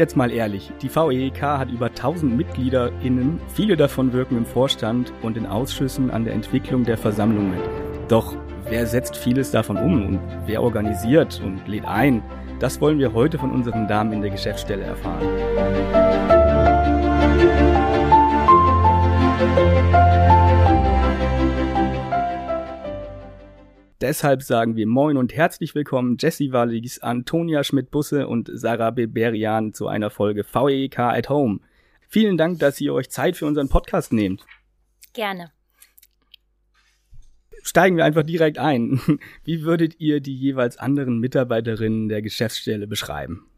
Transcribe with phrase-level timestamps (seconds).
[0.00, 5.36] jetzt mal ehrlich, die VEK hat über 1000 MitgliederInnen, viele davon wirken im Vorstand und
[5.36, 7.60] in Ausschüssen an der Entwicklung der Versammlung mit.
[8.08, 8.34] Doch
[8.70, 12.22] wer setzt vieles davon um und wer organisiert und lädt ein?
[12.60, 15.28] Das wollen wir heute von unseren Damen in der Geschäftsstelle erfahren.
[24.00, 29.88] Deshalb sagen wir Moin und herzlich willkommen Jesse Wallis, Antonia Schmidt-Busse und Sarah Beberian zu
[29.88, 31.60] einer Folge VEK at Home.
[32.08, 34.46] Vielen Dank, dass ihr euch Zeit für unseren Podcast nehmt.
[35.12, 35.52] Gerne.
[37.62, 39.02] Steigen wir einfach direkt ein.
[39.44, 43.49] Wie würdet ihr die jeweils anderen Mitarbeiterinnen der Geschäftsstelle beschreiben?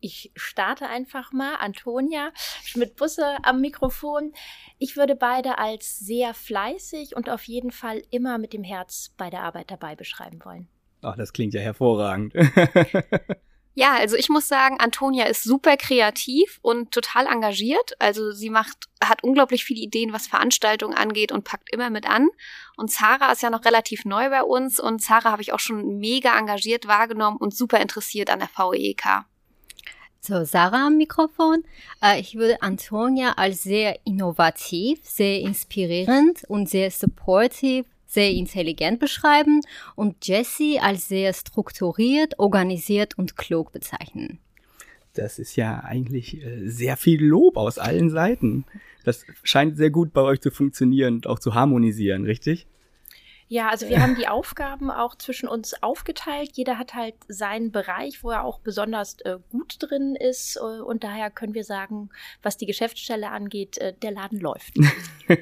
[0.00, 1.56] Ich starte einfach mal.
[1.56, 2.32] Antonia
[2.64, 4.32] Schmidt-Busse am Mikrofon.
[4.78, 9.30] Ich würde beide als sehr fleißig und auf jeden Fall immer mit dem Herz bei
[9.30, 10.68] der Arbeit dabei beschreiben wollen.
[11.02, 12.34] Ach, das klingt ja hervorragend.
[13.78, 17.92] Ja, also ich muss sagen, Antonia ist super kreativ und total engagiert.
[18.00, 22.26] Also sie macht, hat unglaublich viele Ideen, was Veranstaltungen angeht und packt immer mit an.
[22.76, 25.98] Und Zara ist ja noch relativ neu bei uns und Zara habe ich auch schon
[25.98, 29.24] mega engagiert wahrgenommen und super interessiert an der VEK.
[30.28, 31.64] So, Sarah am Mikrofon.
[32.02, 39.62] Äh, ich würde Antonia als sehr innovativ, sehr inspirierend und sehr supportive, sehr intelligent beschreiben
[39.96, 44.38] und Jessie als sehr strukturiert, organisiert und klug bezeichnen.
[45.14, 48.66] Das ist ja eigentlich äh, sehr viel Lob aus allen Seiten.
[49.04, 52.66] Das scheint sehr gut bei euch zu funktionieren und auch zu harmonisieren, richtig?
[53.50, 56.50] Ja, also wir haben die Aufgaben auch zwischen uns aufgeteilt.
[56.52, 60.56] Jeder hat halt seinen Bereich, wo er auch besonders äh, gut drin ist.
[60.56, 62.10] Äh, und daher können wir sagen,
[62.42, 64.74] was die Geschäftsstelle angeht, äh, der Laden läuft.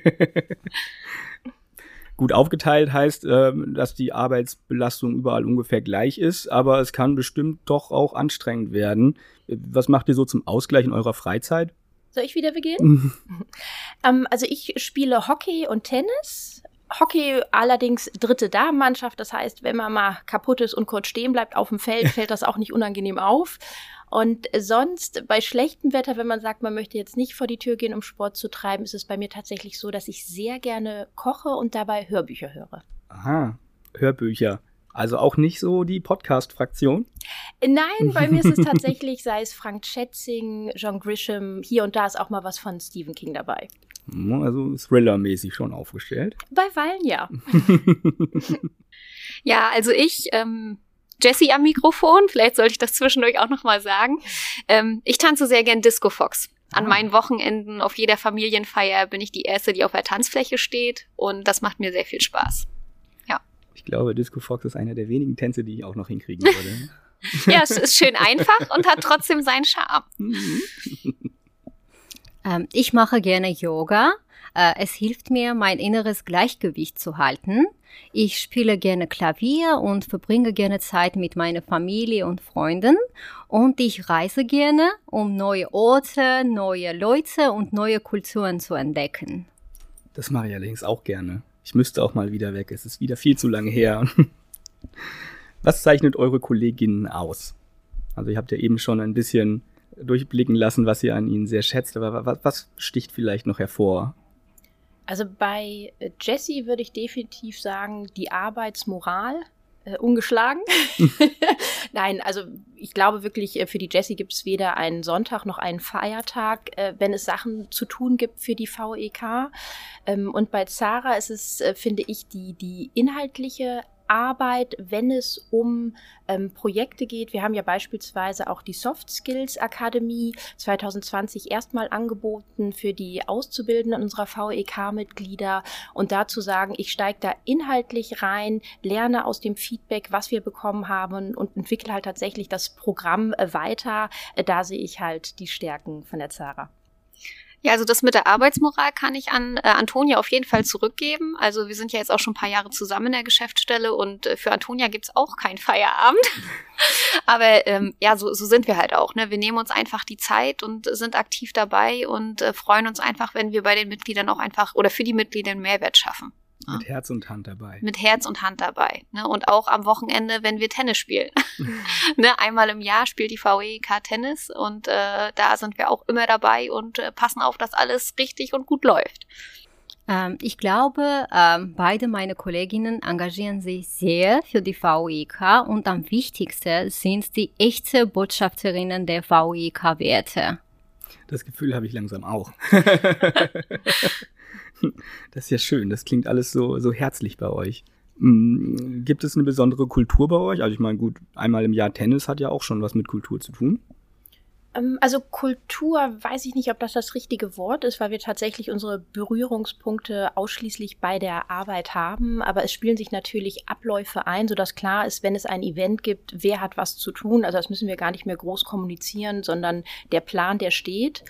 [2.16, 7.60] gut aufgeteilt heißt, äh, dass die Arbeitsbelastung überall ungefähr gleich ist, aber es kann bestimmt
[7.64, 9.18] doch auch anstrengend werden.
[9.48, 11.74] Was macht ihr so zum Ausgleich in eurer Freizeit?
[12.10, 13.12] Soll ich wieder beginnen?
[14.04, 16.62] ähm, also ich spiele Hockey und Tennis.
[17.00, 19.18] Hockey allerdings dritte Damenmannschaft.
[19.18, 22.30] Das heißt, wenn man mal kaputt ist und kurz stehen bleibt auf dem Feld, fällt
[22.30, 23.58] das auch nicht unangenehm auf.
[24.08, 27.76] Und sonst bei schlechtem Wetter, wenn man sagt, man möchte jetzt nicht vor die Tür
[27.76, 31.08] gehen, um Sport zu treiben, ist es bei mir tatsächlich so, dass ich sehr gerne
[31.16, 32.84] koche und dabei Hörbücher höre.
[33.08, 33.58] Aha,
[33.96, 34.60] Hörbücher.
[34.92, 37.04] Also auch nicht so die Podcast-Fraktion?
[37.60, 42.06] Nein, bei mir ist es tatsächlich, sei es Frank Schätzing, John Grisham, hier und da
[42.06, 43.68] ist auch mal was von Stephen King dabei.
[44.12, 46.36] Also Thriller-mäßig schon aufgestellt.
[46.50, 47.28] Bei Weilen ja.
[49.42, 50.78] ja, also ich, ähm,
[51.22, 54.18] Jessie am Mikrofon, vielleicht sollte ich das zwischendurch auch nochmal sagen.
[54.68, 56.50] Ähm, ich tanze sehr gern Disco Fox.
[56.72, 56.88] An ah.
[56.88, 61.46] meinen Wochenenden auf jeder Familienfeier bin ich die Erste, die auf der Tanzfläche steht und
[61.46, 62.66] das macht mir sehr viel Spaß.
[63.28, 63.40] Ja.
[63.74, 66.90] Ich glaube, Disco Fox ist einer der wenigen Tänze, die ich auch noch hinkriegen würde.
[67.46, 70.04] ja, es ist schön einfach und hat trotzdem seinen Charme.
[72.46, 74.12] Ähm, ich mache gerne Yoga.
[74.54, 77.66] Äh, es hilft mir, mein inneres Gleichgewicht zu halten.
[78.12, 82.96] Ich spiele gerne Klavier und verbringe gerne Zeit mit meiner Familie und Freunden.
[83.48, 89.46] Und ich reise gerne, um neue Orte, neue Leute und neue Kulturen zu entdecken.
[90.14, 91.42] Das mache ich allerdings auch gerne.
[91.64, 92.70] Ich müsste auch mal wieder weg.
[92.70, 94.06] Es ist wieder viel zu lange her.
[95.62, 97.54] Was zeichnet eure Kolleginnen aus?
[98.14, 99.62] Also ihr habt ja eben schon ein bisschen
[99.96, 101.96] durchblicken lassen, was ihr an ihnen sehr schätzt.
[101.96, 104.14] Aber was, was sticht vielleicht noch hervor?
[105.06, 109.36] Also bei Jessie würde ich definitiv sagen, die Arbeitsmoral
[109.84, 110.60] äh, ungeschlagen.
[111.92, 112.42] Nein, also
[112.74, 116.76] ich glaube wirklich, äh, für die Jessie gibt es weder einen Sonntag noch einen Feiertag,
[116.76, 119.50] äh, wenn es Sachen zu tun gibt für die VEK.
[120.06, 125.46] Ähm, und bei Zara ist es, äh, finde ich, die, die inhaltliche Arbeit, wenn es
[125.50, 125.96] um
[126.28, 127.32] ähm, Projekte geht.
[127.32, 134.02] Wir haben ja beispielsweise auch die Soft Skills Akademie 2020 erstmal angeboten für die Auszubildenden
[134.02, 135.62] unserer VEK-Mitglieder
[135.94, 140.88] und dazu sagen, ich steige da inhaltlich rein, lerne aus dem Feedback, was wir bekommen
[140.88, 144.10] haben und entwickle halt tatsächlich das Programm äh, weiter.
[144.34, 146.70] Äh, da sehe ich halt die Stärken von der Zara.
[147.66, 151.34] Ja, also das mit der Arbeitsmoral kann ich an äh, Antonia auf jeden Fall zurückgeben.
[151.36, 154.24] Also wir sind ja jetzt auch schon ein paar Jahre zusammen in der Geschäftsstelle und
[154.24, 156.24] äh, für Antonia gibt's auch keinen Feierabend.
[157.26, 159.16] Aber ähm, ja, so, so sind wir halt auch.
[159.16, 159.32] Ne?
[159.32, 163.34] Wir nehmen uns einfach die Zeit und sind aktiv dabei und äh, freuen uns einfach,
[163.34, 166.32] wenn wir bei den Mitgliedern auch einfach oder für die Mitglieder einen Mehrwert schaffen.
[166.66, 167.78] Mit Herz und Hand dabei.
[167.82, 169.04] Mit Herz und Hand dabei.
[169.12, 169.26] Ne?
[169.26, 171.30] Und auch am Wochenende, wenn wir Tennis spielen.
[172.16, 172.38] ne?
[172.38, 176.70] Einmal im Jahr spielt die VEK Tennis und äh, da sind wir auch immer dabei
[176.70, 179.26] und äh, passen auf, dass alles richtig und gut läuft.
[180.08, 186.10] Ähm, ich glaube, ähm, beide meine Kolleginnen engagieren sich sehr für die VIK und am
[186.10, 190.58] wichtigsten sind die echte Botschafterinnen der VIK-Werte.
[191.28, 192.52] Das Gefühl habe ich langsam auch.
[195.32, 195.90] das ist ja schön.
[195.90, 197.84] Das klingt alles so, so herzlich bei euch.
[198.18, 200.62] Mm, gibt es eine besondere Kultur bei euch?
[200.62, 203.40] Also ich meine, gut, einmal im Jahr Tennis hat ja auch schon was mit Kultur
[203.40, 203.80] zu tun.
[204.76, 208.70] Ähm, also Kultur weiß ich nicht, ob das das richtige Wort ist, weil wir tatsächlich
[208.70, 212.42] unsere Berührungspunkte ausschließlich bei der Arbeit haben.
[212.42, 216.34] Aber es spielen sich natürlich Abläufe ein, sodass klar ist, wenn es ein Event gibt,
[216.42, 217.44] wer hat was zu tun.
[217.44, 221.24] Also das müssen wir gar nicht mehr groß kommunizieren, sondern der Plan, der steht.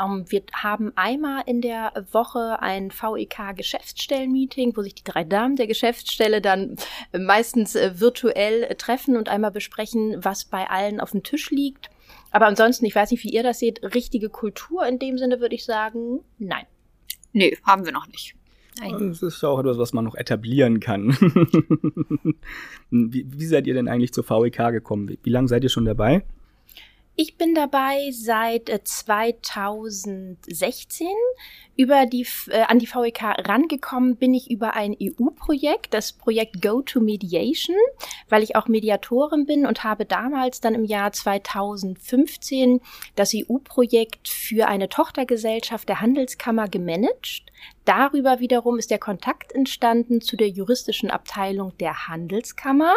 [0.00, 5.56] Um, ähm, wir haben einmal in der Woche ein VEK-Geschäftsstellen-Meeting, wo sich die drei Damen
[5.56, 6.76] der Geschäftsstelle dann
[7.12, 11.90] meistens äh, virtuell äh, treffen und einmal besprechen, was bei allen auf dem Tisch liegt.
[12.30, 15.54] Aber ansonsten, ich weiß nicht, wie ihr das seht, richtige Kultur in dem Sinne würde
[15.54, 16.66] ich sagen, nein.
[17.32, 18.34] Nö, haben wir noch nicht.
[18.80, 21.08] Das ist ja auch etwas, was man noch etablieren kann.
[22.90, 25.08] wie, wie, seid ihr denn eigentlich zur VEK gekommen?
[25.08, 26.24] Wie, wie lange seid ihr schon dabei?
[27.20, 31.08] Ich bin dabei seit 2016.
[31.08, 31.12] Äh,
[31.74, 36.80] über die, äh, an die VEK rangekommen bin ich über ein EU-Projekt, das Projekt Go
[36.80, 37.74] to Mediation,
[38.28, 42.80] weil ich auch Mediatorin bin und habe damals dann im Jahr 2015
[43.16, 47.42] das EU-Projekt für eine Tochtergesellschaft der Handelskammer gemanagt.
[47.84, 52.94] Darüber wiederum ist der Kontakt entstanden zu der juristischen Abteilung der Handelskammer.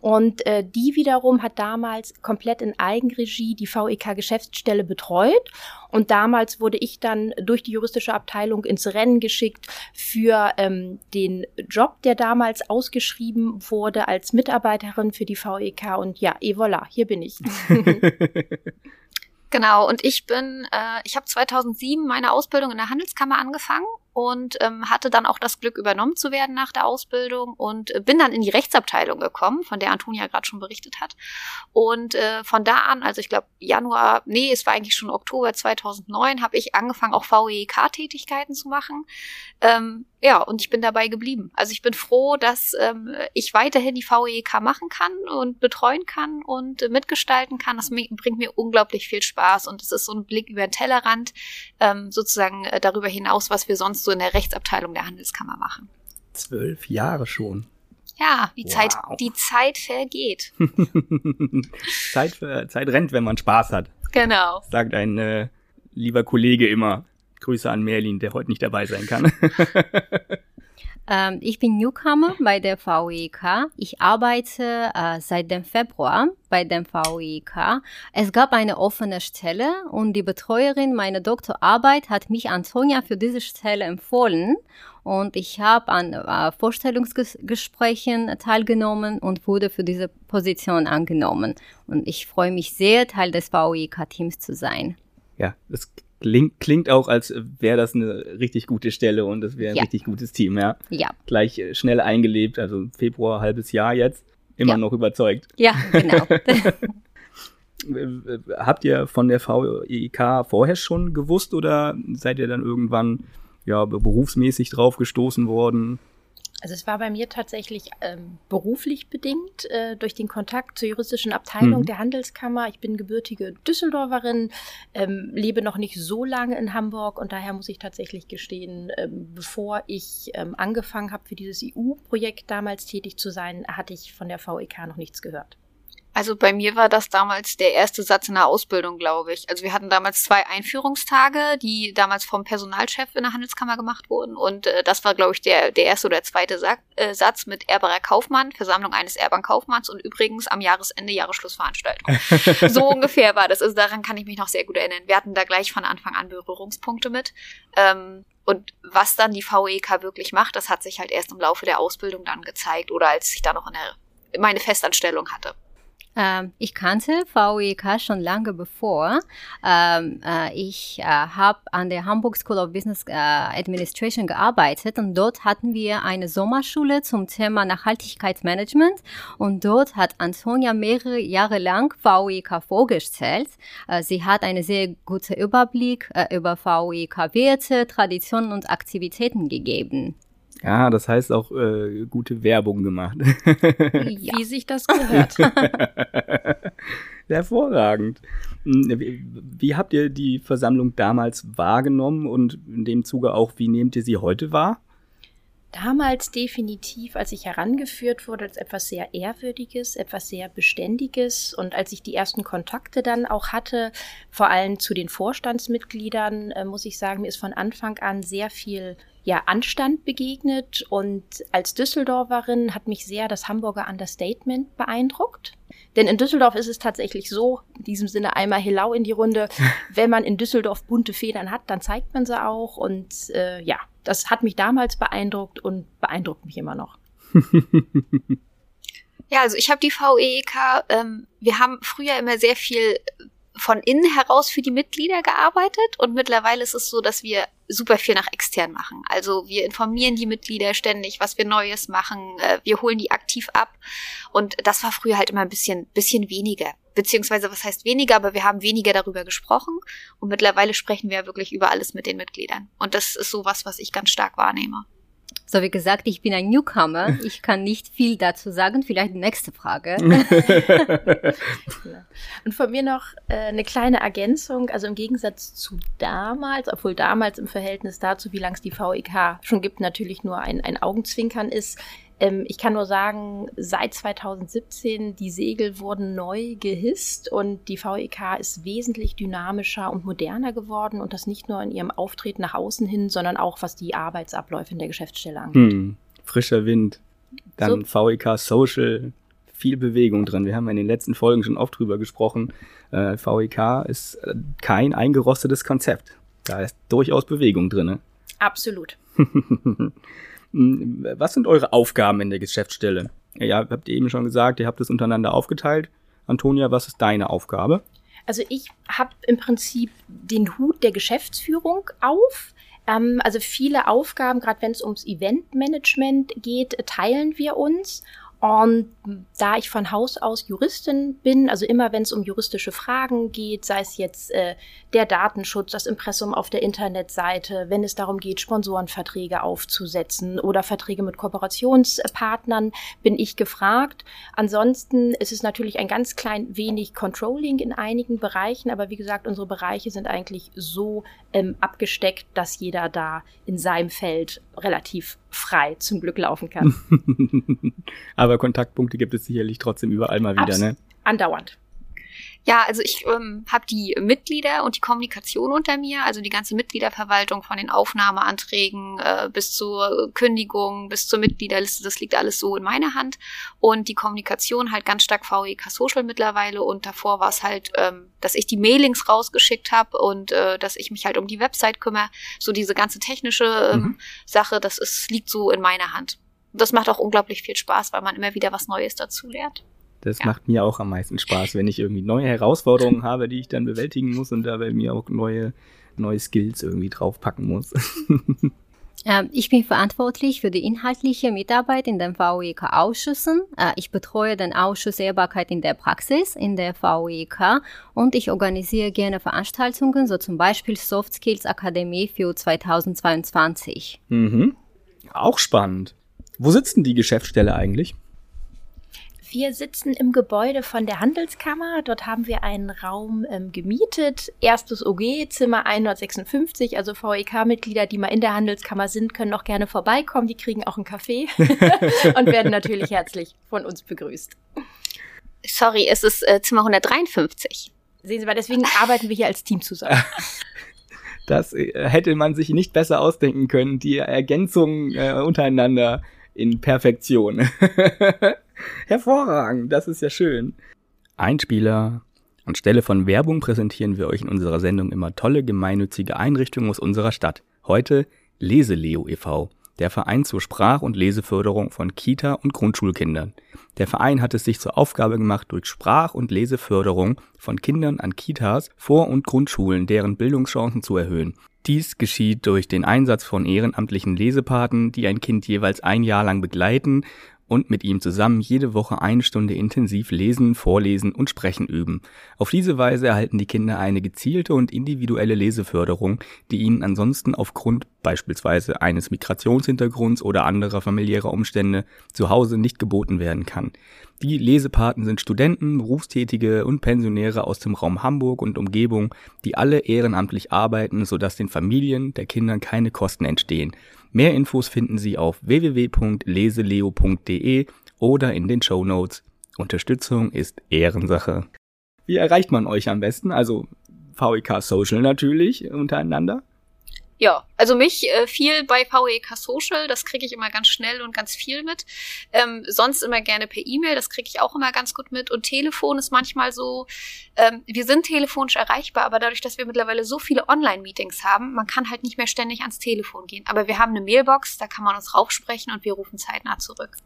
[0.00, 5.50] Und äh, die wiederum hat damals komplett in Eigenregie die VEK-Geschäftsstelle betreut.
[5.90, 11.46] Und damals wurde ich dann durch die juristische Abteilung ins Rennen geschickt für ähm, den
[11.70, 15.96] Job, der damals ausgeschrieben wurde als Mitarbeiterin für die VEK.
[15.96, 17.38] Und ja, et voilà, hier bin ich.
[19.50, 24.56] Genau, und ich bin, äh, ich habe 2007 meine Ausbildung in der Handelskammer angefangen und
[24.60, 28.18] ähm, hatte dann auch das Glück, übernommen zu werden nach der Ausbildung und äh, bin
[28.18, 31.16] dann in die Rechtsabteilung gekommen, von der Antonia gerade schon berichtet hat.
[31.72, 35.52] Und äh, von da an, also ich glaube Januar, nee, es war eigentlich schon Oktober
[35.52, 39.04] 2009, habe ich angefangen, auch VEK-Tätigkeiten zu machen.
[39.60, 41.50] Ähm, ja, und ich bin dabei geblieben.
[41.54, 46.42] Also ich bin froh, dass ähm, ich weiterhin die VEK machen kann und betreuen kann
[46.42, 47.76] und äh, mitgestalten kann.
[47.76, 51.34] Das bringt mir unglaublich viel Spaß und es ist so ein Blick über den Tellerrand,
[51.78, 55.88] ähm, sozusagen äh, darüber hinaus, was wir sonst so in der Rechtsabteilung der Handelskammer machen.
[56.32, 57.66] Zwölf Jahre schon.
[58.16, 58.72] Ja, die wow.
[58.72, 60.52] Zeit, die Zeit vergeht.
[62.12, 62.34] Zeit,
[62.70, 63.90] Zeit rennt, wenn man Spaß hat.
[64.12, 64.62] Genau.
[64.70, 65.48] Sagt ein äh,
[65.94, 67.04] lieber Kollege immer.
[67.40, 69.30] Grüße an Merlin, der heute nicht dabei sein kann.
[71.06, 73.66] Ähm, ich bin Newcomer bei der VEK.
[73.76, 77.82] Ich arbeite äh, seit dem Februar bei dem VEK.
[78.12, 83.40] Es gab eine offene Stelle und die Betreuerin meiner Doktorarbeit hat mich Antonia für diese
[83.40, 84.56] Stelle empfohlen.
[85.02, 91.54] Und ich habe an äh, Vorstellungsgesprächen teilgenommen und wurde für diese Position angenommen.
[91.86, 94.96] Und ich freue mich sehr, Teil des VEK-Teams zu sein.
[95.36, 95.92] Ja, das
[96.24, 99.82] Klingt, klingt auch, als wäre das eine richtig gute Stelle und das wäre ein ja.
[99.82, 100.78] richtig gutes Team, ja.
[100.88, 101.10] Ja.
[101.26, 104.24] Gleich äh, schnell eingelebt, also Februar, halbes Jahr jetzt,
[104.56, 104.78] immer ja.
[104.78, 105.48] noch überzeugt.
[105.58, 106.26] Ja, genau.
[108.56, 113.24] Habt ihr von der VIK vorher schon gewusst oder seid ihr dann irgendwann
[113.66, 115.98] ja berufsmäßig drauf gestoßen worden?
[116.64, 121.34] Also es war bei mir tatsächlich ähm, beruflich bedingt äh, durch den Kontakt zur juristischen
[121.34, 121.84] Abteilung mhm.
[121.84, 122.68] der Handelskammer.
[122.68, 124.50] Ich bin gebürtige Düsseldorferin,
[124.94, 129.34] ähm, lebe noch nicht so lange in Hamburg und daher muss ich tatsächlich gestehen, ähm,
[129.34, 134.30] bevor ich ähm, angefangen habe, für dieses EU-Projekt damals tätig zu sein, hatte ich von
[134.30, 135.58] der VEK noch nichts gehört.
[136.14, 139.50] Also bei mir war das damals der erste Satz in der Ausbildung, glaube ich.
[139.50, 144.36] Also wir hatten damals zwei Einführungstage, die damals vom Personalchef in der Handelskammer gemacht wurden.
[144.36, 147.68] Und äh, das war, glaube ich, der, der erste oder zweite Sa äh, Satz mit
[147.68, 152.16] Erberer Kaufmann, Versammlung eines Erbern Kaufmanns und übrigens am Jahresende Jahresschlussveranstaltung.
[152.68, 153.60] so ungefähr war das.
[153.60, 155.02] Also daran kann ich mich noch sehr gut erinnern.
[155.06, 157.34] Wir hatten da gleich von Anfang an Berührungspunkte mit.
[157.76, 161.64] Ähm, und was dann die VEK wirklich macht, das hat sich halt erst im Laufe
[161.64, 163.96] der Ausbildung dann gezeigt oder als ich da noch eine,
[164.38, 165.56] meine Festanstellung hatte.
[166.16, 169.20] Ähm, ich kannte VEK schon lange bevor.
[169.66, 175.14] Ähm, äh, ich äh, habe an der Hamburg School of Business äh, Administration gearbeitet und
[175.14, 179.02] dort hatten wir eine Sommerschule zum Thema Nachhaltigkeitsmanagement
[179.38, 183.48] und dort hat Antonia mehrere Jahre lang VEK vorgestellt.
[184.02, 190.14] Sie hat einen sehr guten Überblick über VEK-Werte, Traditionen und Aktivitäten gegeben.
[190.64, 193.18] Ja, das heißt auch äh, gute Werbung gemacht.
[193.18, 194.38] ja.
[194.38, 195.36] Wie sich das gehört.
[197.28, 198.22] Hervorragend.
[198.64, 199.24] Hm, wie,
[199.58, 204.02] wie habt ihr die Versammlung damals wahrgenommen und in dem Zuge auch, wie nehmt ihr
[204.02, 204.80] sie heute wahr?
[205.74, 211.52] damals definitiv, als ich herangeführt wurde, als etwas sehr Ehrwürdiges, etwas sehr Beständiges.
[211.52, 213.90] Und als ich die ersten Kontakte dann auch hatte,
[214.30, 218.50] vor allem zu den Vorstandsmitgliedern, äh, muss ich sagen, mir ist von Anfang an sehr
[218.50, 220.84] viel ja, Anstand begegnet.
[220.88, 225.54] Und als Düsseldorferin hat mich sehr das Hamburger Understatement beeindruckt.
[225.96, 229.48] Denn in Düsseldorf ist es tatsächlich so, in diesem Sinne einmal Helau in die Runde,
[229.90, 232.76] wenn man in Düsseldorf bunte Federn hat, dann zeigt man sie auch.
[232.76, 236.98] Und äh, ja, das hat mich damals beeindruckt und beeindruckt mich immer noch.
[239.30, 240.54] ja, also ich habe die VEEK,
[240.90, 242.98] ähm, wir haben früher immer sehr viel
[243.56, 247.98] von innen heraus für die Mitglieder gearbeitet und mittlerweile ist es so, dass wir super
[247.98, 249.02] viel nach extern machen.
[249.08, 253.48] Also wir informieren die Mitglieder ständig, was wir Neues machen, äh, wir holen die aktiv
[253.52, 253.72] ab
[254.32, 256.74] und das war früher halt immer ein bisschen, bisschen weniger.
[256.94, 259.78] Beziehungsweise, was heißt weniger, aber wir haben weniger darüber gesprochen
[260.20, 262.68] und mittlerweile sprechen wir wirklich über alles mit den Mitgliedern.
[262.78, 264.84] Und das ist sowas, was ich ganz stark wahrnehme.
[265.46, 267.18] So wie gesagt, ich bin ein Newcomer.
[267.24, 268.82] Ich kann nicht viel dazu sagen.
[268.82, 269.96] Vielleicht die nächste Frage.
[272.44, 274.70] Und von mir noch äh, eine kleine Ergänzung.
[274.70, 279.38] Also im Gegensatz zu damals, obwohl damals im Verhältnis dazu, wie lange es die VEK
[279.42, 281.78] schon gibt, natürlich nur ein, ein Augenzwinkern ist,
[282.20, 288.38] ähm, ich kann nur sagen, seit 2017 die Segel wurden neu gehisst und die VEK
[288.38, 292.86] ist wesentlich dynamischer und moderner geworden und das nicht nur in ihrem Auftreten nach außen
[292.86, 295.72] hin, sondern auch was die Arbeitsabläufe in der Geschäftsstelle angeht.
[295.72, 297.00] Hm, frischer Wind,
[297.56, 298.08] dann so.
[298.08, 299.12] VEK Social,
[299.52, 300.46] viel Bewegung drin.
[300.46, 302.52] Wir haben in den letzten Folgen schon oft drüber gesprochen.
[302.92, 306.16] Äh, VEK ist äh, kein eingerostetes Konzept.
[306.44, 307.98] Da ist durchaus Bewegung drin.
[308.38, 308.98] Absolut.
[310.54, 313.10] Hm, was sind eure Aufgaben in der Geschäftsstelle?
[313.34, 315.88] Ja, habt ihr eben schon gesagt, ihr habt es untereinander aufgeteilt.
[316.26, 317.82] Antonia, was ist deine Aufgabe?
[318.26, 322.54] Also ich habe im Prinzip den Hut der Geschäftsführung auf.
[322.86, 328.04] Ähm, also viele Aufgaben, gerade wenn es ums Eventmanagement geht, teilen wir uns.
[328.44, 328.90] Und
[329.38, 333.64] da ich von Haus aus Juristin bin, also immer wenn es um juristische Fragen geht,
[333.64, 334.54] sei es jetzt äh,
[334.92, 341.02] der Datenschutz, das Impressum auf der Internetseite, wenn es darum geht, Sponsorenverträge aufzusetzen oder Verträge
[341.02, 342.72] mit Kooperationspartnern,
[343.02, 344.04] bin ich gefragt.
[344.34, 349.26] Ansonsten ist es natürlich ein ganz klein wenig Controlling in einigen Bereichen, aber wie gesagt,
[349.26, 355.76] unsere Bereiche sind eigentlich so ähm, abgesteckt, dass jeder da in seinem Feld relativ frei
[355.78, 356.74] zum Glück laufen kann.
[358.16, 360.76] Aber Kontaktpunkte gibt es sicherlich trotzdem überall mal wieder, Abs ne?
[361.02, 361.58] Andauernd.
[362.46, 366.54] Ja, also ich ähm, habe die Mitglieder und die Kommunikation unter mir, also die ganze
[366.54, 372.54] Mitgliederverwaltung von den Aufnahmeanträgen äh, bis zur Kündigung, bis zur Mitgliederliste, das liegt alles so
[372.56, 373.18] in meiner Hand.
[373.60, 378.10] Und die Kommunikation halt ganz stark VEK Social mittlerweile und davor war es halt, ähm,
[378.20, 381.80] dass ich die Mailings rausgeschickt habe und äh, dass ich mich halt um die Website
[381.80, 382.10] kümmere.
[382.38, 383.98] So diese ganze technische ähm, mhm.
[384.26, 386.18] Sache, das ist, liegt so in meiner Hand.
[386.52, 389.64] Das macht auch unglaublich viel Spaß, weil man immer wieder was Neues dazu lernt.
[390.04, 390.26] Das ja.
[390.26, 393.64] macht mir auch am meisten Spaß, wenn ich irgendwie neue Herausforderungen habe, die ich dann
[393.64, 395.52] bewältigen muss und dabei mir auch neue,
[395.96, 397.72] neue Skills irgendwie draufpacken muss.
[399.06, 403.42] Ähm, ich bin verantwortlich für die inhaltliche Mitarbeit in den VEK-Ausschüssen.
[403.56, 407.60] Äh, ich betreue den Ausschuss Ehrbarkeit in der Praxis in der VEK
[407.92, 414.00] und ich organisiere gerne Veranstaltungen, so zum Beispiel Soft Skills Akademie für 2022.
[414.08, 414.56] Mhm.
[415.12, 415.94] Auch spannend.
[416.38, 417.94] Wo sitzt denn die Geschäftsstelle eigentlich?
[419.34, 421.82] Wir sitzen im Gebäude von der Handelskammer.
[421.84, 424.32] Dort haben wir einen Raum ähm, gemietet.
[424.40, 426.76] Erstes OG, Zimmer 156.
[426.76, 430.28] Also VEK-Mitglieder, die mal in der Handelskammer sind, können auch gerne vorbeikommen.
[430.28, 434.36] Die kriegen auch einen Kaffee und werden natürlich herzlich von uns begrüßt.
[435.44, 437.72] Sorry, es ist äh, Zimmer 153.
[438.04, 440.00] Sehen Sie mal, deswegen arbeiten wir hier als Team zusammen.
[441.26, 446.02] Das äh, hätte man sich nicht besser ausdenken können, die Ergänzung äh, untereinander
[446.34, 447.40] in Perfektion.
[448.86, 450.54] Hervorragend, das ist ja schön.
[451.16, 452.02] Einspieler.
[452.44, 457.12] Anstelle von Werbung präsentieren wir euch in unserer Sendung immer tolle gemeinnützige Einrichtungen aus unserer
[457.12, 457.42] Stadt.
[457.66, 458.06] Heute
[458.38, 459.48] Leseleo e.V.,
[459.78, 463.32] der Verein zur Sprach- und Leseförderung von Kita- und Grundschulkindern.
[463.78, 468.14] Der Verein hat es sich zur Aufgabe gemacht, durch Sprach- und Leseförderung von Kindern an
[468.14, 471.34] Kitas, Vor- und Grundschulen deren Bildungschancen zu erhöhen.
[471.66, 476.42] Dies geschieht durch den Einsatz von ehrenamtlichen Lesepaten, die ein Kind jeweils ein Jahr lang
[476.42, 477.06] begleiten
[477.46, 482.02] und mit ihm zusammen jede Woche eine Stunde intensiv lesen, vorlesen und sprechen üben.
[482.36, 487.86] Auf diese Weise erhalten die Kinder eine gezielte und individuelle Leseförderung, die ihnen ansonsten aufgrund
[488.02, 493.72] beispielsweise eines Migrationshintergrunds oder anderer familiärer Umstände zu Hause nicht geboten werden kann.
[494.22, 499.80] Die Lesepaten sind Studenten, Berufstätige und Pensionäre aus dem Raum Hamburg und Umgebung, die alle
[499.80, 503.72] ehrenamtlich arbeiten, sodass den Familien der Kindern keine Kosten entstehen.
[504.12, 507.66] Mehr Infos finden Sie auf www.leseleo.de
[507.98, 509.24] oder in den Show Notes.
[509.58, 511.46] Unterstützung ist Ehrensache.
[512.06, 513.32] Wie erreicht man euch am besten?
[513.32, 513.66] Also
[514.16, 516.42] VEK Social natürlich untereinander.
[517.18, 521.14] Ja, also mich äh, viel bei VEK Social, das kriege ich immer ganz schnell und
[521.14, 521.86] ganz viel mit.
[522.32, 525.30] Ähm, sonst immer gerne per E-Mail, das kriege ich auch immer ganz gut mit.
[525.30, 526.86] Und Telefon ist manchmal so,
[527.36, 531.68] ähm, wir sind telefonisch erreichbar, aber dadurch, dass wir mittlerweile so viele Online-Meetings haben, man
[531.68, 533.44] kann halt nicht mehr ständig ans Telefon gehen.
[533.46, 536.96] Aber wir haben eine Mailbox, da kann man uns raufsprechen und wir rufen zeitnah zurück.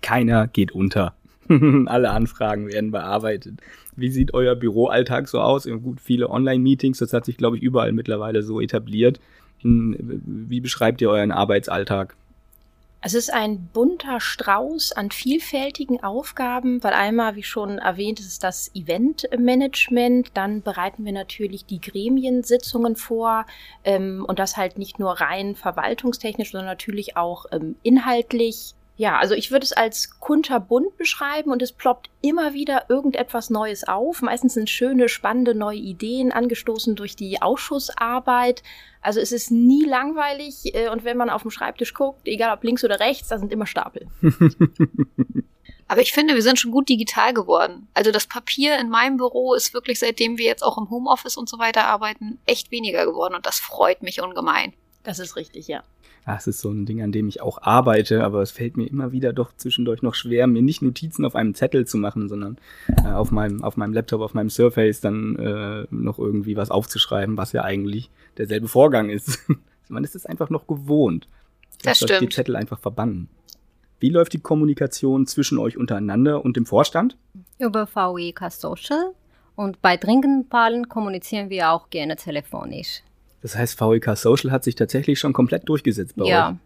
[0.00, 1.16] Keiner geht unter.
[1.86, 3.60] Alle Anfragen werden bearbeitet.
[3.96, 5.64] Wie sieht euer Büroalltag so aus?
[5.64, 9.20] Gut, viele Online-Meetings, das hat sich, glaube ich, überall mittlerweile so etabliert.
[9.62, 12.16] Wie beschreibt ihr euren Arbeitsalltag?
[13.06, 18.74] Es ist ein bunter Strauß an vielfältigen Aufgaben, weil einmal, wie schon erwähnt, ist das
[18.74, 23.44] Eventmanagement, dann bereiten wir natürlich die Gremiensitzungen vor
[23.84, 28.74] ähm, und das halt nicht nur rein verwaltungstechnisch, sondern natürlich auch ähm, inhaltlich.
[28.96, 33.88] Ja, also ich würde es als kunterbunt beschreiben und es ploppt immer wieder irgendetwas Neues
[33.88, 34.22] auf.
[34.22, 38.62] Meistens sind schöne, spannende neue Ideen angestoßen durch die Ausschussarbeit.
[39.00, 42.62] Also es ist nie langweilig äh, und wenn man auf dem Schreibtisch guckt, egal ob
[42.62, 44.06] links oder rechts, da sind immer Stapel.
[45.88, 47.88] Aber ich finde, wir sind schon gut digital geworden.
[47.94, 51.48] Also das Papier in meinem Büro ist wirklich, seitdem wir jetzt auch im Homeoffice und
[51.48, 54.72] so weiter arbeiten, echt weniger geworden und das freut mich ungemein.
[55.04, 55.84] Das ist richtig, ja.
[56.26, 59.12] Das ist so ein Ding, an dem ich auch arbeite, aber es fällt mir immer
[59.12, 62.56] wieder doch zwischendurch noch schwer, mir nicht Notizen auf einem Zettel zu machen, sondern
[63.04, 67.36] äh, auf, meinem, auf meinem Laptop, auf meinem Surface dann äh, noch irgendwie was aufzuschreiben,
[67.36, 69.38] was ja eigentlich derselbe Vorgang ist.
[69.88, 71.28] Man ist es einfach noch gewohnt.
[71.82, 72.22] Das stimmt.
[72.22, 73.28] die Zettel einfach verbannen.
[74.00, 77.18] Wie läuft die Kommunikation zwischen euch untereinander und dem Vorstand?
[77.58, 79.12] Über VEK Social
[79.56, 83.02] und bei dringenden Fallen kommunizieren wir auch gerne telefonisch.
[83.44, 86.48] Das heißt, VEK Social hat sich tatsächlich schon komplett durchgesetzt bei ja.
[86.48, 86.56] euch.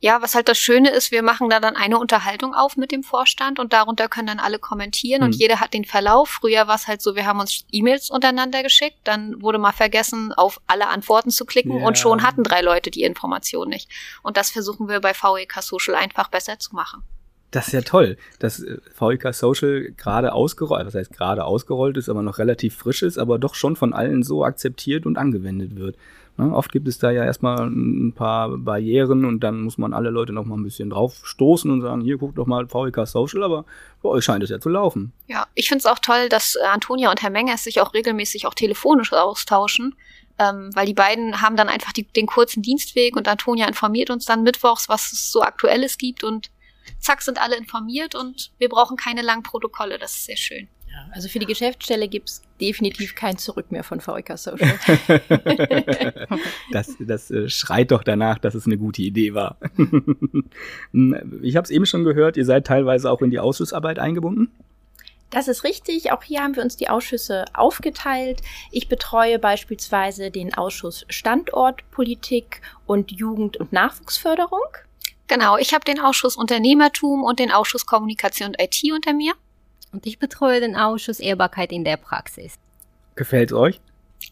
[0.00, 3.02] Ja, was halt das Schöne ist, wir machen da dann eine Unterhaltung auf mit dem
[3.02, 5.26] Vorstand und darunter können dann alle kommentieren hm.
[5.26, 6.30] und jeder hat den Verlauf.
[6.30, 10.32] Früher war es halt so, wir haben uns E-Mails untereinander geschickt, dann wurde mal vergessen,
[10.32, 11.86] auf alle Antworten zu klicken ja.
[11.86, 13.90] und schon hatten drei Leute die Information nicht.
[14.22, 17.04] Und das versuchen wir bei VEK Social einfach besser zu machen.
[17.52, 22.08] Das ist ja toll, dass äh, VIK Social gerade ausgerollt, was heißt gerade ausgerollt ist,
[22.08, 25.96] aber noch relativ frisch ist, aber doch schon von allen so akzeptiert und angewendet wird.
[26.38, 26.50] Ne?
[26.54, 30.32] Oft gibt es da ja erstmal ein paar Barrieren und dann muss man alle Leute
[30.32, 33.66] noch mal ein bisschen drauf stoßen und sagen, hier guckt doch mal VIK Social, aber
[34.02, 35.12] bei euch scheint es ja zu laufen.
[35.26, 38.46] Ja, ich finde es auch toll, dass äh, Antonia und Herr Mengers sich auch regelmäßig
[38.46, 39.94] auch telefonisch austauschen.
[40.38, 44.24] Ähm, weil die beiden haben dann einfach die, den kurzen Dienstweg und Antonia informiert uns
[44.24, 46.50] dann mittwochs, was es so Aktuelles gibt und
[46.98, 49.98] zack, sind alle informiert und wir brauchen keine langen Protokolle.
[49.98, 50.68] Das ist sehr schön.
[50.92, 54.78] Ja, also für die Geschäftsstelle gibt es definitiv kein Zurück mehr von VEK Social.
[56.70, 59.56] das das äh, schreit doch danach, dass es eine gute Idee war.
[61.42, 64.50] ich habe es eben schon gehört, ihr seid teilweise auch in die Ausschussarbeit eingebunden.
[65.32, 66.12] Das ist richtig.
[66.12, 68.42] Auch hier haben wir uns die Ausschüsse aufgeteilt.
[68.70, 74.60] Ich betreue beispielsweise den Ausschuss Standortpolitik und Jugend- und Nachwuchsförderung.
[75.32, 79.32] Genau, ich habe den Ausschuss Unternehmertum und den Ausschuss Kommunikation und IT unter mir.
[79.90, 82.58] Und ich betreue den Ausschuss Ehrbarkeit in der Praxis.
[83.14, 83.80] Gefällt's euch?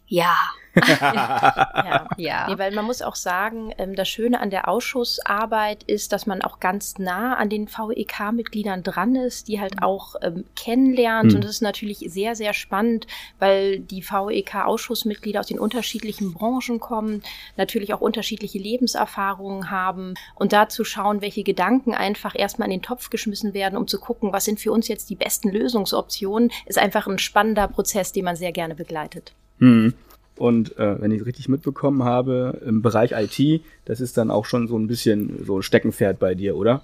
[0.08, 0.36] Ja.
[1.02, 2.46] ja, ja.
[2.48, 6.42] Nee, weil man muss auch sagen, ähm, das Schöne an der Ausschussarbeit ist, dass man
[6.42, 11.30] auch ganz nah an den VEK-Mitgliedern dran ist, die halt auch ähm, kennenlernt.
[11.30, 11.36] Mhm.
[11.36, 13.06] Und das ist natürlich sehr, sehr spannend,
[13.38, 17.22] weil die VEK-Ausschussmitglieder aus den unterschiedlichen Branchen kommen,
[17.56, 23.10] natürlich auch unterschiedliche Lebenserfahrungen haben und dazu schauen, welche Gedanken einfach erstmal in den Topf
[23.10, 27.08] geschmissen werden, um zu gucken, was sind für uns jetzt die besten Lösungsoptionen, ist einfach
[27.08, 29.32] ein spannender Prozess, den man sehr gerne begleitet.
[29.58, 29.94] Mhm.
[30.40, 34.46] Und äh, wenn ich es richtig mitbekommen habe, im Bereich IT, das ist dann auch
[34.46, 36.80] schon so ein bisschen so ein Steckenpferd bei dir, oder?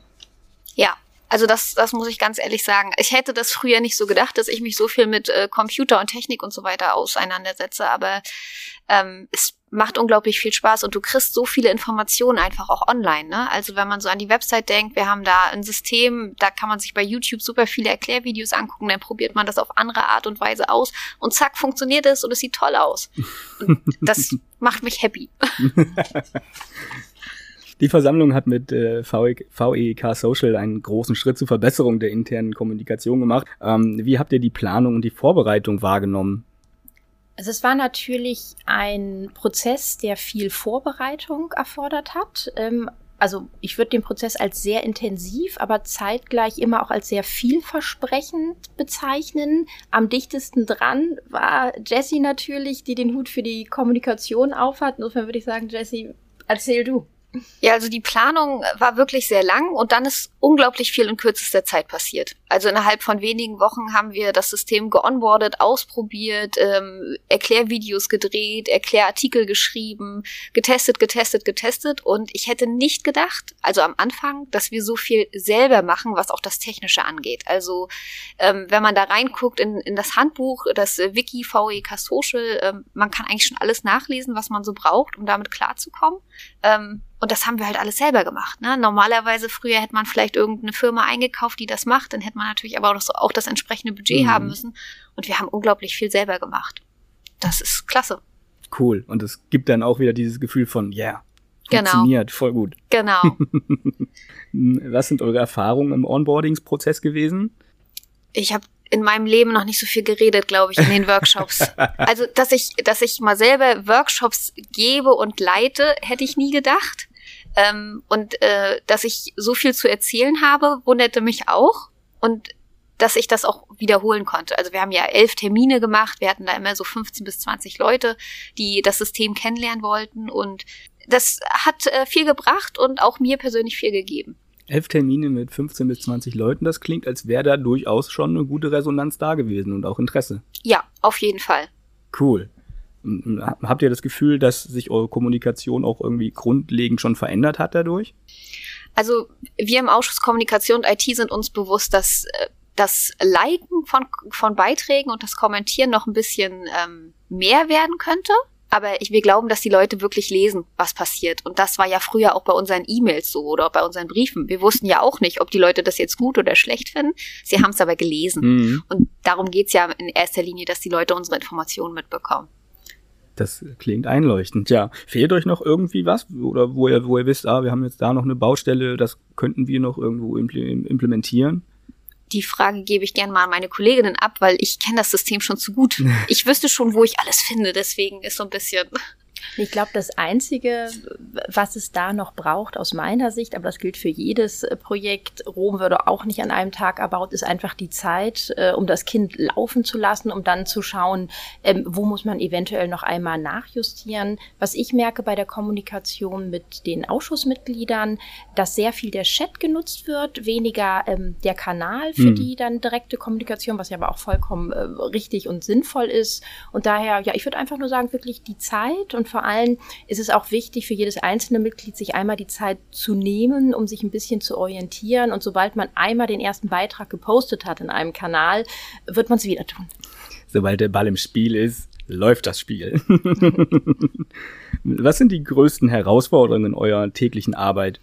[0.74, 0.94] Ja,
[1.30, 2.92] also das, das muss ich ganz ehrlich sagen.
[2.98, 5.98] Ich hätte das früher nicht so gedacht, dass ich mich so viel mit äh, Computer
[5.98, 8.20] und Technik und so weiter auseinandersetze, aber
[8.90, 13.28] ähm, es macht unglaublich viel Spaß und du kriegst so viele Informationen einfach auch online.
[13.28, 13.50] Ne?
[13.50, 16.68] Also wenn man so an die Website denkt, wir haben da ein System, da kann
[16.68, 20.26] man sich bei YouTube super viele Erklärvideos angucken, dann probiert man das auf andere Art
[20.26, 23.10] und Weise aus und zack, funktioniert es und es sieht toll aus.
[23.60, 25.28] Und das macht mich happy.
[27.80, 33.20] Die Versammlung hat mit äh, VEK Social einen großen Schritt zur Verbesserung der internen Kommunikation
[33.20, 33.46] gemacht.
[33.60, 36.46] Ähm, wie habt ihr die Planung und die Vorbereitung wahrgenommen?
[37.36, 42.52] Also es war natürlich ein Prozess, der viel Vorbereitung erfordert hat.
[42.56, 47.24] Ähm, also ich würde den Prozess als sehr intensiv, aber zeitgleich immer auch als sehr
[47.24, 49.66] vielversprechend bezeichnen.
[49.90, 54.98] Am dichtesten dran war Jessie natürlich, die den Hut für die Kommunikation aufhat.
[54.98, 56.14] Insofern würde ich sagen, Jessie,
[56.46, 57.06] erzähl du.
[57.60, 61.64] Ja, also die Planung war wirklich sehr lang und dann ist unglaublich viel in kürzester
[61.64, 62.32] Zeit passiert.
[62.48, 69.46] Also innerhalb von wenigen Wochen haben wir das System geonboardet, ausprobiert, ähm, Erklärvideos gedreht, Erklärartikel
[69.46, 74.96] geschrieben, getestet, getestet, getestet und ich hätte nicht gedacht, also am Anfang, dass wir so
[74.96, 77.42] viel selber machen, was auch das Technische angeht.
[77.46, 77.88] Also
[78.38, 83.10] ähm, wenn man da reinguckt in, in das Handbuch, das Wiki VEK Social, ähm, man
[83.10, 86.20] kann eigentlich schon alles nachlesen, was man so braucht, um damit klarzukommen.
[86.62, 88.60] Ähm, und das haben wir halt alles selber gemacht.
[88.60, 88.76] Ne?
[88.76, 92.12] Normalerweise früher hätte man vielleicht irgendeine Firma eingekauft, die das macht.
[92.12, 94.30] Dann hätte man natürlich aber auch das, auch das entsprechende Budget mhm.
[94.30, 94.76] haben müssen.
[95.14, 96.82] Und wir haben unglaublich viel selber gemacht.
[97.40, 98.20] Das ist klasse.
[98.78, 99.04] Cool.
[99.06, 101.22] Und es gibt dann auch wieder dieses Gefühl von, yeah,
[101.70, 101.90] genau.
[101.90, 102.36] funktioniert, genau.
[102.36, 102.76] voll gut.
[102.90, 103.22] Genau.
[104.52, 107.54] Was sind eure Erfahrungen im Onboardingsprozess gewesen?
[108.32, 111.60] Ich habe in meinem Leben noch nicht so viel geredet, glaube ich, in den Workshops.
[111.98, 117.08] also, dass ich, dass ich mal selber Workshops gebe und leite, hätte ich nie gedacht.
[117.56, 121.88] Ähm, und äh, dass ich so viel zu erzählen habe, wunderte mich auch.
[122.20, 122.50] Und
[122.98, 124.56] dass ich das auch wiederholen konnte.
[124.56, 127.78] Also wir haben ja elf Termine gemacht, wir hatten da immer so 15 bis 20
[127.78, 128.16] Leute,
[128.56, 130.64] die das System kennenlernen wollten und
[131.06, 135.88] das hat äh, viel gebracht und auch mir persönlich viel gegeben elf Termine mit 15
[135.88, 139.72] bis 20 Leuten, das klingt, als wäre da durchaus schon eine gute Resonanz da gewesen
[139.72, 140.42] und auch Interesse.
[140.62, 141.68] Ja, auf jeden Fall.
[142.18, 142.50] Cool.
[143.62, 148.14] Habt ihr das Gefühl, dass sich eure Kommunikation auch irgendwie grundlegend schon verändert hat dadurch?
[148.94, 154.06] Also wir im Ausschuss Kommunikation und IT sind uns bewusst, dass äh, das Liken von,
[154.30, 158.32] von Beiträgen und das Kommentieren noch ein bisschen ähm, mehr werden könnte.
[158.76, 161.40] Aber ich, wir glauben, dass die Leute wirklich lesen, was passiert.
[161.46, 164.50] Und das war ja früher auch bei unseren E-Mails so oder bei unseren Briefen.
[164.50, 167.14] Wir wussten ja auch nicht, ob die Leute das jetzt gut oder schlecht finden.
[167.42, 168.42] Sie haben es aber gelesen.
[168.44, 168.82] Mhm.
[168.90, 172.48] Und darum geht's ja in erster Linie, dass die Leute unsere Informationen mitbekommen.
[173.34, 174.68] Das klingt einleuchtend.
[174.68, 176.26] Ja, fehlt euch noch irgendwie was?
[176.30, 179.18] Oder wo ihr, wo ihr wisst, ah, wir haben jetzt da noch eine Baustelle, das
[179.36, 181.62] könnten wir noch irgendwo implementieren?
[182.32, 185.40] Die Frage gebe ich gerne mal an meine Kolleginnen ab, weil ich kenne das System
[185.40, 186.02] schon zu gut.
[186.28, 188.88] Ich wüsste schon, wo ich alles finde, deswegen ist so ein bisschen.
[189.56, 190.90] Ich glaube, das Einzige,
[191.48, 195.46] was es da noch braucht, aus meiner Sicht, aber das gilt für jedes äh, Projekt,
[195.46, 199.04] Rom würde auch nicht an einem Tag erbaut, ist einfach die Zeit, äh, um das
[199.04, 201.30] Kind laufen zu lassen, um dann zu schauen,
[201.64, 204.38] ähm, wo muss man eventuell noch einmal nachjustieren.
[204.58, 208.18] Was ich merke bei der Kommunikation mit den Ausschussmitgliedern,
[208.54, 212.34] dass sehr viel der Chat genutzt wird, weniger ähm, der Kanal für hm.
[212.34, 216.42] die dann direkte Kommunikation, was ja aber auch vollkommen äh, richtig und sinnvoll ist.
[216.72, 220.18] Und daher, ja, ich würde einfach nur sagen, wirklich die Zeit und vor allem ist
[220.18, 224.02] es auch wichtig für jedes einzelne Mitglied, sich einmal die Zeit zu nehmen, um sich
[224.02, 225.32] ein bisschen zu orientieren.
[225.32, 228.64] Und sobald man einmal den ersten Beitrag gepostet hat in einem Kanal,
[229.06, 229.86] wird man es wieder tun.
[230.48, 233.00] Sobald der Ball im Spiel ist, läuft das Spiel.
[234.84, 238.00] Was sind die größten Herausforderungen in eurer täglichen Arbeit?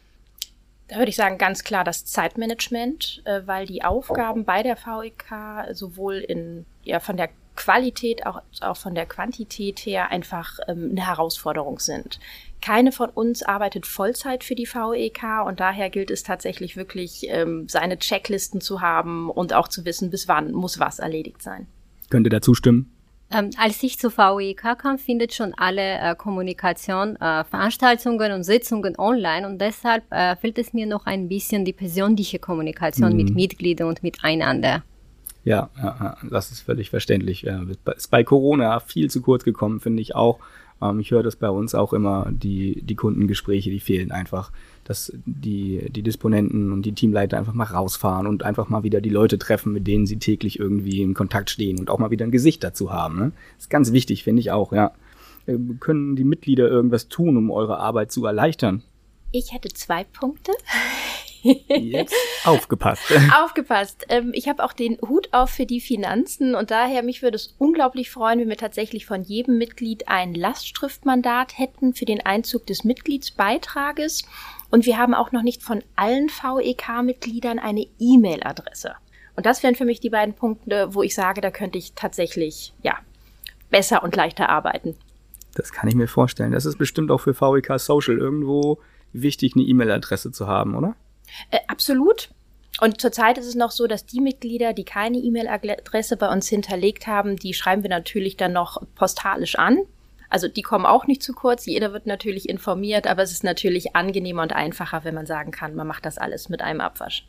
[0.89, 5.73] Da würde ich sagen, ganz klar das Zeitmanagement, äh, weil die Aufgaben bei der VEK
[5.73, 11.07] sowohl in, ja, von der Qualität, auch, auch von der Quantität her einfach ähm, eine
[11.07, 12.19] Herausforderung sind.
[12.61, 17.67] Keine von uns arbeitet Vollzeit für die VEK und daher gilt es tatsächlich wirklich, ähm,
[17.67, 21.67] seine Checklisten zu haben und auch zu wissen, bis wann muss was erledigt sein.
[22.09, 22.89] Könnt ihr dazu stimmen?
[23.31, 28.95] Ähm, als ich zur VEK kam, findet schon alle äh, Kommunikation, äh, Veranstaltungen und Sitzungen
[28.97, 33.15] online und deshalb äh, fehlt es mir noch ein bisschen die persönliche Kommunikation mhm.
[33.15, 34.83] mit Mitgliedern und miteinander.
[35.45, 37.45] Ja, das ist völlig verständlich.
[37.45, 40.39] Ist bei Corona viel zu kurz gekommen, finde ich auch.
[40.83, 44.51] Ähm, ich höre das bei uns auch immer, die, die Kundengespräche, die fehlen einfach,
[44.83, 49.09] dass die, die Disponenten und die Teamleiter einfach mal rausfahren und einfach mal wieder die
[49.09, 52.31] Leute treffen, mit denen sie täglich irgendwie in Kontakt stehen und auch mal wieder ein
[52.31, 53.17] Gesicht dazu haben.
[53.17, 53.31] Ne?
[53.57, 54.91] Ist ganz wichtig, finde ich auch, ja.
[55.45, 58.83] Äh, können die Mitglieder irgendwas tun, um eure Arbeit zu erleichtern?
[59.31, 60.51] Ich hätte zwei Punkte.
[61.43, 63.03] Jetzt aufgepasst.
[63.43, 64.05] aufgepasst.
[64.09, 67.55] Ähm, ich habe auch den Hut auf für die Finanzen und daher mich würde es
[67.57, 72.83] unglaublich freuen, wenn wir tatsächlich von jedem Mitglied ein Lastschriftmandat hätten für den Einzug des
[72.83, 74.23] Mitgliedsbeitrages.
[74.71, 78.95] Und wir haben auch noch nicht von allen VEK-Mitgliedern eine E-Mail-Adresse.
[79.35, 82.73] Und das wären für mich die beiden Punkte, wo ich sage, da könnte ich tatsächlich,
[82.83, 82.97] ja,
[83.69, 84.95] besser und leichter arbeiten.
[85.55, 86.51] Das kann ich mir vorstellen.
[86.51, 88.79] Das ist bestimmt auch für VEK Social irgendwo
[89.11, 90.95] wichtig, eine E-Mail-Adresse zu haben, oder?
[91.51, 92.29] Äh, absolut.
[92.81, 97.07] Und zurzeit ist es noch so, dass die Mitglieder, die keine E-Mail-Adresse bei uns hinterlegt
[97.07, 99.79] haben, die schreiben wir natürlich dann noch postalisch an.
[100.29, 101.67] Also die kommen auch nicht zu kurz.
[101.67, 105.75] Jeder wird natürlich informiert, aber es ist natürlich angenehmer und einfacher, wenn man sagen kann,
[105.75, 107.27] man macht das alles mit einem Abwasch.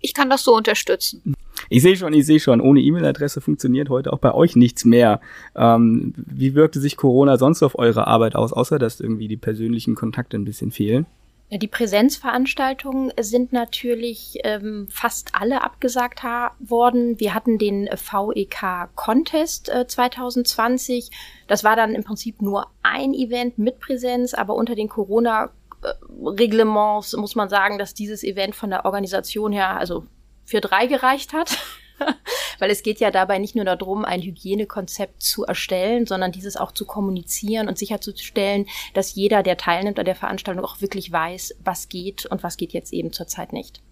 [0.00, 1.36] Ich kann das so unterstützen.
[1.68, 5.20] Ich sehe schon, ich sehe schon, ohne E-Mail-Adresse funktioniert heute auch bei euch nichts mehr.
[5.54, 9.94] Ähm, wie wirkte sich Corona sonst auf eure Arbeit aus, außer dass irgendwie die persönlichen
[9.94, 11.06] Kontakte ein bisschen fehlen?
[11.54, 16.22] Die Präsenzveranstaltungen sind natürlich ähm, fast alle abgesagt
[16.60, 17.20] worden.
[17.20, 21.10] Wir hatten den VEK Contest äh, 2020.
[21.48, 25.50] Das war dann im Prinzip nur ein Event mit Präsenz, aber unter den Corona
[26.24, 30.06] Reglements muss man sagen, dass dieses Event von der Organisation her also
[30.44, 31.58] für drei gereicht hat.
[32.58, 36.72] Weil es geht ja dabei nicht nur darum, ein Hygienekonzept zu erstellen, sondern dieses auch
[36.72, 41.88] zu kommunizieren und sicherzustellen, dass jeder, der teilnimmt an der Veranstaltung, auch wirklich weiß, was
[41.88, 43.82] geht und was geht jetzt eben zurzeit nicht.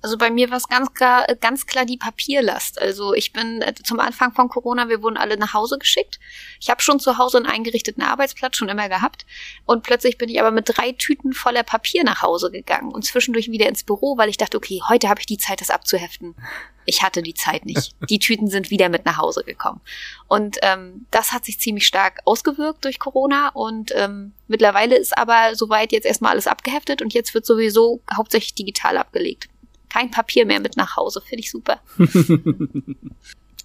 [0.00, 2.80] Also bei mir war es ganz klar, ganz klar die Papierlast.
[2.80, 6.20] Also ich bin äh, zum Anfang von Corona, wir wurden alle nach Hause geschickt.
[6.60, 9.26] Ich habe schon zu Hause einen eingerichteten Arbeitsplatz schon immer gehabt.
[9.66, 13.50] Und plötzlich bin ich aber mit drei Tüten voller Papier nach Hause gegangen und zwischendurch
[13.50, 16.36] wieder ins Büro, weil ich dachte, okay, heute habe ich die Zeit, das abzuheften.
[16.84, 17.94] Ich hatte die Zeit nicht.
[18.08, 19.82] Die Tüten sind wieder mit nach Hause gekommen.
[20.26, 23.50] Und ähm, das hat sich ziemlich stark ausgewirkt durch Corona.
[23.50, 28.54] Und ähm, mittlerweile ist aber soweit jetzt erstmal alles abgeheftet und jetzt wird sowieso hauptsächlich
[28.54, 29.50] digital abgelegt
[29.88, 31.20] kein Papier mehr mit nach Hause.
[31.20, 31.80] Finde ich super.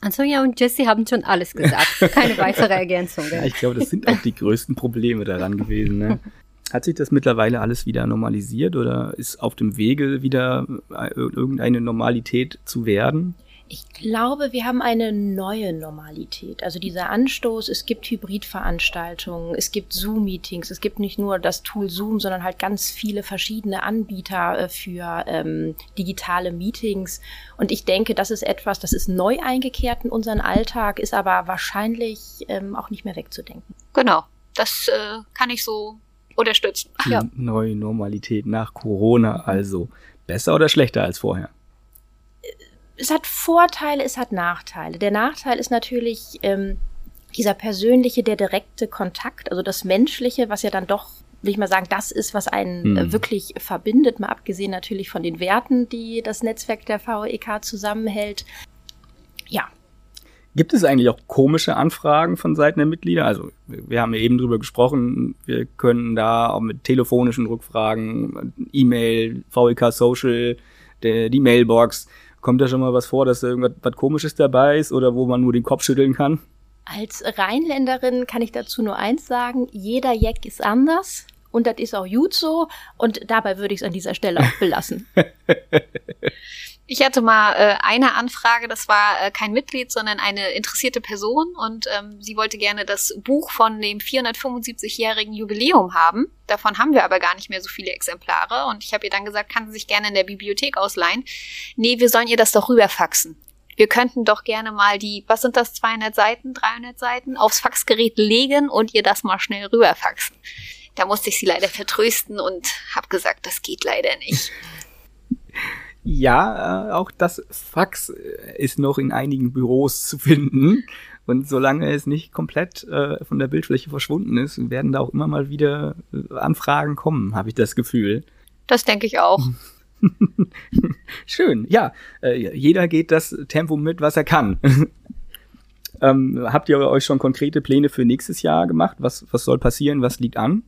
[0.02, 2.12] Antonia und Jesse haben schon alles gesagt.
[2.12, 3.26] Keine weitere Ergänzung.
[3.32, 5.98] Ja, ich glaube, das sind auch die größten Probleme daran gewesen.
[5.98, 6.20] Ne?
[6.72, 11.80] Hat sich das mittlerweile alles wieder normalisiert oder ist auf dem Wege wieder äh, irgendeine
[11.80, 13.36] Normalität zu werden?
[13.74, 16.62] Ich glaube, wir haben eine neue Normalität.
[16.62, 21.90] Also dieser Anstoß, es gibt Hybridveranstaltungen, es gibt Zoom-Meetings, es gibt nicht nur das Tool
[21.90, 27.20] Zoom, sondern halt ganz viele verschiedene Anbieter äh, für ähm, digitale Meetings.
[27.58, 31.48] Und ich denke, das ist etwas, das ist neu eingekehrt in unseren Alltag, ist aber
[31.48, 33.74] wahrscheinlich ähm, auch nicht mehr wegzudenken.
[33.94, 34.22] Genau,
[34.54, 35.98] das äh, kann ich so
[36.36, 36.92] unterstützen.
[37.08, 37.24] Die ja.
[37.34, 39.90] neue Normalität nach Corona also.
[40.28, 41.50] Besser oder schlechter als vorher?
[43.04, 44.98] Es hat Vorteile, es hat Nachteile.
[44.98, 46.78] Der Nachteil ist natürlich ähm,
[47.36, 51.10] dieser persönliche, der direkte Kontakt, also das Menschliche, was ja dann doch,
[51.42, 53.12] will ich mal sagen, das ist, was einen mhm.
[53.12, 58.46] wirklich verbindet, mal abgesehen natürlich von den Werten, die das Netzwerk der VEK zusammenhält.
[59.50, 59.68] Ja.
[60.56, 63.26] Gibt es eigentlich auch komische Anfragen von Seiten der Mitglieder?
[63.26, 69.44] Also wir haben ja eben drüber gesprochen, wir können da auch mit telefonischen Rückfragen, E-Mail,
[69.50, 70.56] VEK Social,
[71.04, 72.08] die Mailbox,
[72.44, 75.26] Kommt da schon mal was vor, dass da irgendwas was Komisches dabei ist oder wo
[75.26, 76.40] man nur den Kopf schütteln kann?
[76.84, 81.96] Als Rheinländerin kann ich dazu nur eins sagen, jeder Jack ist anders und das ist
[81.96, 85.08] auch gut so und dabei würde ich es an dieser Stelle auch belassen.
[86.94, 91.56] Ich hatte mal äh, eine Anfrage, das war äh, kein Mitglied, sondern eine interessierte Person
[91.56, 96.28] und ähm, sie wollte gerne das Buch von dem 475-jährigen Jubiläum haben.
[96.46, 99.26] Davon haben wir aber gar nicht mehr so viele Exemplare und ich habe ihr dann
[99.26, 101.26] gesagt, kann sie sich gerne in der Bibliothek ausleihen.
[101.78, 103.42] Nee, wir sollen ihr das doch rüberfaxen.
[103.76, 108.20] Wir könnten doch gerne mal die, was sind das, 200 Seiten, 300 Seiten, aufs Faxgerät
[108.20, 110.38] legen und ihr das mal schnell rüberfaxen.
[110.94, 114.52] Da musste ich sie leider vertrösten und habe gesagt, das geht leider nicht.
[116.04, 120.84] Ja, äh, auch das Fax äh, ist noch in einigen Büros zu finden.
[121.26, 125.28] Und solange es nicht komplett äh, von der Bildfläche verschwunden ist, werden da auch immer
[125.28, 128.24] mal wieder äh, Anfragen kommen, habe ich das Gefühl.
[128.68, 129.40] Das denke ich auch.
[131.26, 131.94] Schön, ja.
[132.22, 134.60] Äh, jeder geht das Tempo mit, was er kann.
[136.02, 138.98] ähm, habt ihr euch schon konkrete Pläne für nächstes Jahr gemacht?
[139.00, 140.02] Was, was soll passieren?
[140.02, 140.64] Was liegt an?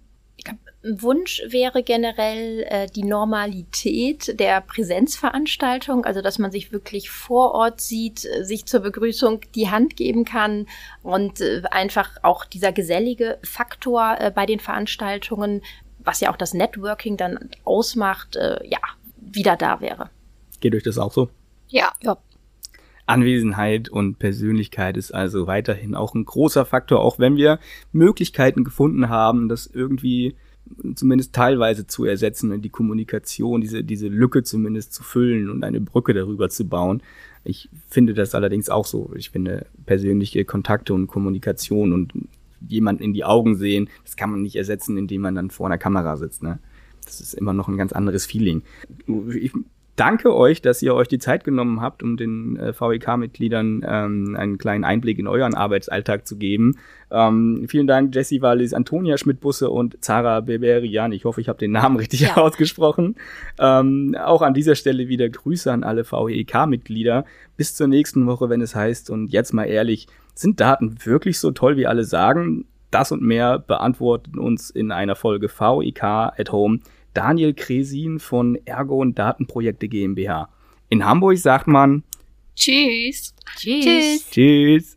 [0.86, 7.82] Wunsch wäre generell äh, die Normalität der Präsenzveranstaltung, also dass man sich wirklich vor Ort
[7.82, 10.68] sieht, äh, sich zur Begrüßung die Hand geben kann
[11.02, 15.62] und äh, einfach auch dieser gesellige Faktor äh, bei den Veranstaltungen,
[16.00, 18.80] was ja auch das Networking dann ausmacht, äh, ja,
[19.18, 20.10] wieder da wäre.
[20.60, 21.30] Geht euch das auch so?
[21.68, 21.92] Ja.
[22.02, 22.18] ja.
[23.08, 27.60] Anwesenheit und Persönlichkeit ist also weiterhin auch ein großer Faktor, auch wenn wir
[27.92, 30.36] Möglichkeiten gefunden haben, das irgendwie
[30.96, 35.82] zumindest teilweise zu ersetzen und die Kommunikation, diese, diese Lücke zumindest zu füllen und eine
[35.82, 37.02] Brücke darüber zu bauen.
[37.44, 39.12] Ich finde das allerdings auch so.
[39.16, 42.14] Ich finde persönliche Kontakte und Kommunikation und
[42.68, 45.78] jemanden in die Augen sehen, das kann man nicht ersetzen, indem man dann vor einer
[45.78, 46.42] Kamera sitzt.
[46.42, 46.60] Ne?
[47.06, 48.64] Das ist immer noch ein ganz anderes Feeling.
[49.36, 49.52] Ich
[49.96, 54.58] danke euch, dass ihr euch die Zeit genommen habt, um den äh, VEK-Mitgliedern ähm, einen
[54.58, 56.78] kleinen Einblick in euren Arbeitsalltag zu geben.
[57.12, 61.12] Ähm, vielen Dank, Jessie Wallis, Antonia Schmidt-Busse und Zara Beberian.
[61.12, 62.38] Ich hoffe, ich habe den Namen richtig ja.
[62.38, 63.16] ausgesprochen.
[63.60, 67.26] Ähm, auch an dieser Stelle wieder Grüße an alle VEK-Mitglieder.
[67.58, 71.52] Bis zur nächsten Woche, wenn es heißt, und jetzt mal ehrlich, sind Daten wirklich so
[71.52, 72.66] toll, wie alle sagen?
[72.92, 76.80] Das und mehr beantworten uns in einer Folge VEK at Home
[77.16, 80.50] Daniel Kresin von Ergo und Datenprojekte GmbH.
[80.90, 82.04] In Hamburg sagt man
[82.56, 83.34] Tschüss.
[83.58, 84.30] Tschüss.
[84.30, 84.95] Tschüss.